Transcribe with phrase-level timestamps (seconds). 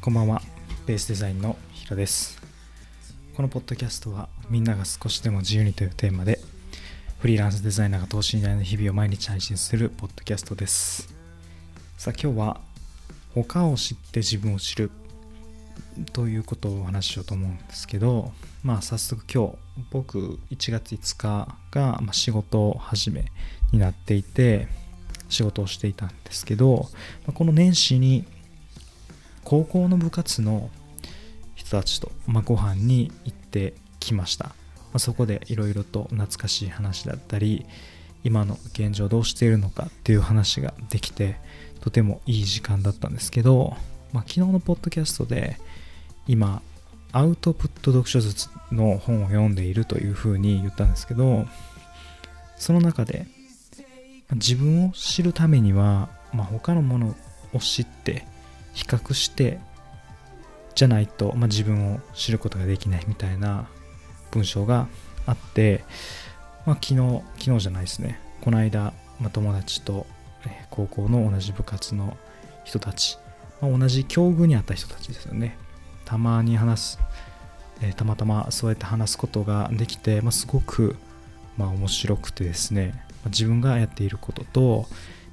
[0.00, 0.42] こんばんは。
[0.84, 2.42] ベースデザインのヒロです。
[3.36, 6.40] このポッドキャストはみんなが少しでも自由にというテーマで
[7.20, 11.14] フリーランスデザイナーが等身大の日々を毎日配信するポッドキャストです。
[11.96, 12.60] さあ今日は
[13.32, 14.90] 他を知って自分を知る
[16.14, 18.32] ということをお話ししようと思うんですけど
[18.64, 19.56] まあ早速今日
[19.92, 23.26] 僕1月5日が仕事始め
[23.72, 24.66] になっていて
[25.28, 26.88] 仕事をしていたんですけど
[27.34, 28.24] この年始に
[29.44, 30.70] 高校の部活の
[31.54, 34.52] 人たちと、まあ、ご飯に行ってきました、ま
[34.94, 37.66] あ、そこでいろいろと懐かしい話だったり
[38.24, 41.36] 今の現状どうしているのかっていう話ができて
[41.80, 43.76] とてもいい時間だったんですけど、
[44.12, 45.58] まあ、昨日のポッドキャストで
[46.26, 46.60] 今
[47.12, 51.46] アウトプット読書術の本を読んでいるというふうに言ったんですけど
[52.56, 53.26] その中で
[54.32, 57.14] 自分を知るためには、まあ、他のもの
[57.52, 58.26] を知って
[58.72, 59.58] 比較して
[60.74, 63.68] じゃないと、まあ、自分を知ることができないみたいな
[64.30, 64.88] 文章が
[65.24, 65.84] あって、
[66.66, 68.20] まあ、昨日昨日じゃないですね。
[68.42, 70.06] この間、まあ、友達と、
[70.70, 72.16] 高校の同じ部活の
[72.64, 73.18] 人たち、
[73.60, 75.56] まあ、同じ境遇にあった人たちですよね。
[76.04, 76.98] たまに話す、
[77.80, 80.96] えー、たまたまそうやって話すことができて、まあ、すごく、
[81.56, 84.86] まあ、面白くてですね、自分がやっていることと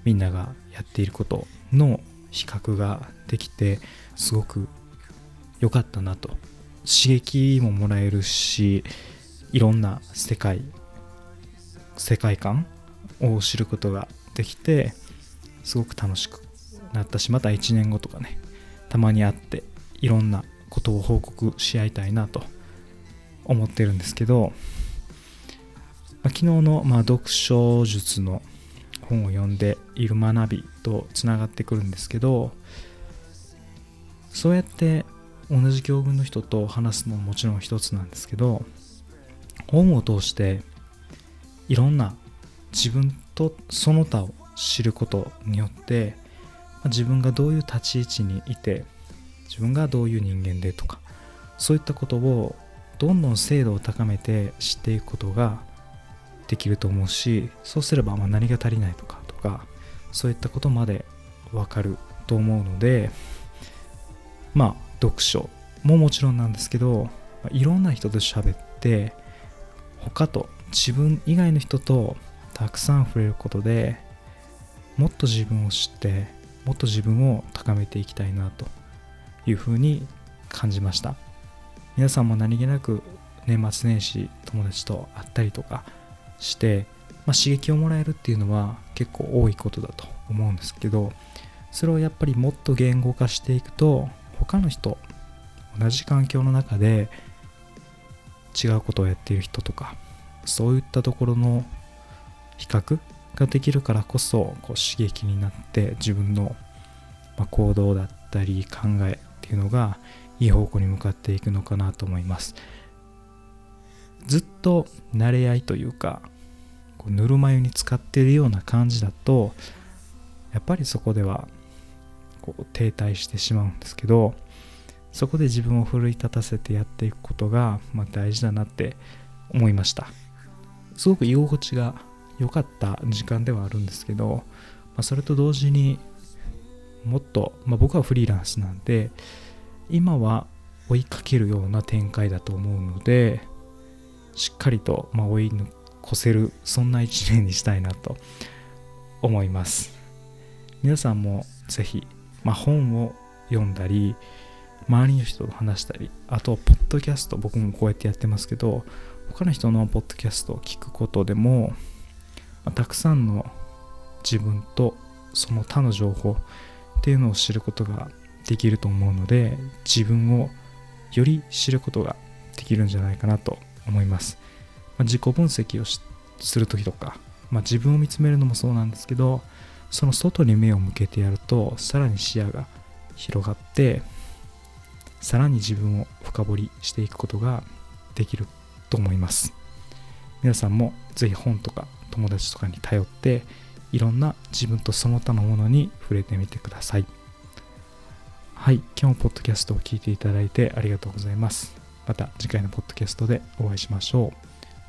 [0.04, 2.00] みんながやっていることの
[2.32, 3.80] 比較ができて
[4.16, 4.68] すごく
[5.60, 6.32] 良かったなと。
[6.86, 8.84] 刺激ももらえるし
[9.54, 10.62] いろんな世界
[11.96, 12.66] 世界観
[13.22, 14.94] を知ることができて
[15.64, 16.42] すごく楽しく
[16.92, 18.38] なったしまた1年後とかね
[18.90, 19.64] たまに会って
[20.02, 22.44] いろんなことを報告し合いたいなと
[23.46, 24.54] 思ってるんですけど、
[26.24, 28.42] ま、昨日のまあ読書術の
[29.02, 32.52] 本を読んでいる学びとつながってくるんですけど
[34.30, 35.06] そうやって
[35.52, 38.64] 同じ境遇の人と話すのももちろん一つなんですけど
[39.68, 40.62] 本を通して
[41.68, 42.16] いろんな
[42.72, 46.16] 自分とその他を知ることによって
[46.86, 48.86] 自分がどういう立ち位置にいて
[49.46, 51.00] 自分がどういう人間でとか
[51.58, 52.56] そういったことを
[52.98, 55.62] どんどん精度を高めて知っていくことが
[56.54, 59.66] できると思うしそうすればま何が足りないとかとか
[60.12, 61.04] そういったことまで
[61.52, 61.98] わかる
[62.28, 63.10] と思うので
[64.54, 65.50] まあ読書
[65.82, 67.10] ももちろんなんですけど
[67.50, 69.14] いろんな人と喋って
[69.98, 72.18] 他と自分以外の人と
[72.54, 73.98] たくさん触れることで
[74.96, 76.28] もっと自分を知って
[76.66, 78.68] もっと自分を高めていきたいなと
[79.48, 80.06] いうふうに
[80.50, 81.16] 感じました。
[81.98, 83.02] 皆さんも何気なく
[83.48, 85.84] 年末年始友達と会ったりとか
[86.44, 86.86] して、
[87.26, 91.12] まあ、刺激をもらえるっていうのは結構多いことだと思うんですけど
[91.72, 94.10] それをやっぱりもっと言語化していくと
[94.40, 94.98] 他の人
[95.80, 97.10] 同じ環境の中で
[98.62, 99.96] 違うことをやっている人とか
[100.46, 101.66] そういったところの
[102.58, 103.00] 比較
[103.36, 106.56] ができるからこそこう刺激になって自分の
[107.50, 109.98] 行動だったり考えっていうのが
[110.40, 112.54] いい方向に向かっていくのかなと思います。
[114.28, 116.22] ずっと慣れ合いというか
[117.04, 119.54] こうぬるま湯に使っているような感じだと
[120.54, 121.48] やっぱりそこでは
[122.42, 124.34] こう停滞してしまうんですけど
[125.12, 128.96] そこで自分を奮い立たせてやっていくことが、まあ、大事だなって
[129.54, 130.08] 思いました。
[130.96, 131.94] すごく居心地が
[132.40, 134.44] 良かった時間ではあるんですけど、ま
[134.98, 136.00] あ、それと同時に
[137.06, 139.12] もっと、まあ、僕はフリーランスなんで
[139.90, 140.48] 今は
[140.90, 143.42] 追いかけるような展開だと思うので
[144.36, 145.52] しっかりと、まあ、追い
[146.14, 148.18] 越せるそんな一年にしたいなと
[149.22, 149.92] 思います。
[150.82, 152.06] 皆さんもぜひ
[152.44, 153.14] まあ、本を
[153.50, 154.16] 読んだり
[154.88, 158.84] 周りの人と話したりあとポッドキャスト僕もこうやってやってますけど
[159.32, 161.76] 他の人のポッドキャストを聞くことでも、ま
[162.66, 163.46] あ、たくさんの
[164.24, 164.96] 自分と
[165.34, 166.38] その他の情報
[167.00, 168.10] っていうのを知ることが
[168.48, 170.50] できると思うので自分を
[171.14, 172.16] より知ることが
[172.58, 174.38] できるんじゃないかなと思います、
[174.98, 175.86] まあ、自己分析を
[176.46, 177.18] する時とか、
[177.52, 179.42] まあ、自分を見つめるのもそうなんですけど
[179.92, 182.66] その外に目を向けてやるとさらに視野が
[183.16, 184.02] 広がって
[185.22, 187.64] さらに自分を深掘りしていくことが
[188.16, 188.48] できる
[188.90, 189.54] と思います。
[190.42, 193.44] 皆さんもぜひ本とか友達とかに頼って
[193.94, 197.06] いろんな自分とその他のものに触れてみてください。
[198.56, 201.76] はい今日もポッドキャストを聞いていただいてありがとうございます。
[202.08, 204.34] また次回のポッドキャストでお会いしましょ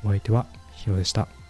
[0.03, 0.07] う。
[0.07, 1.44] お相手はヒロでした。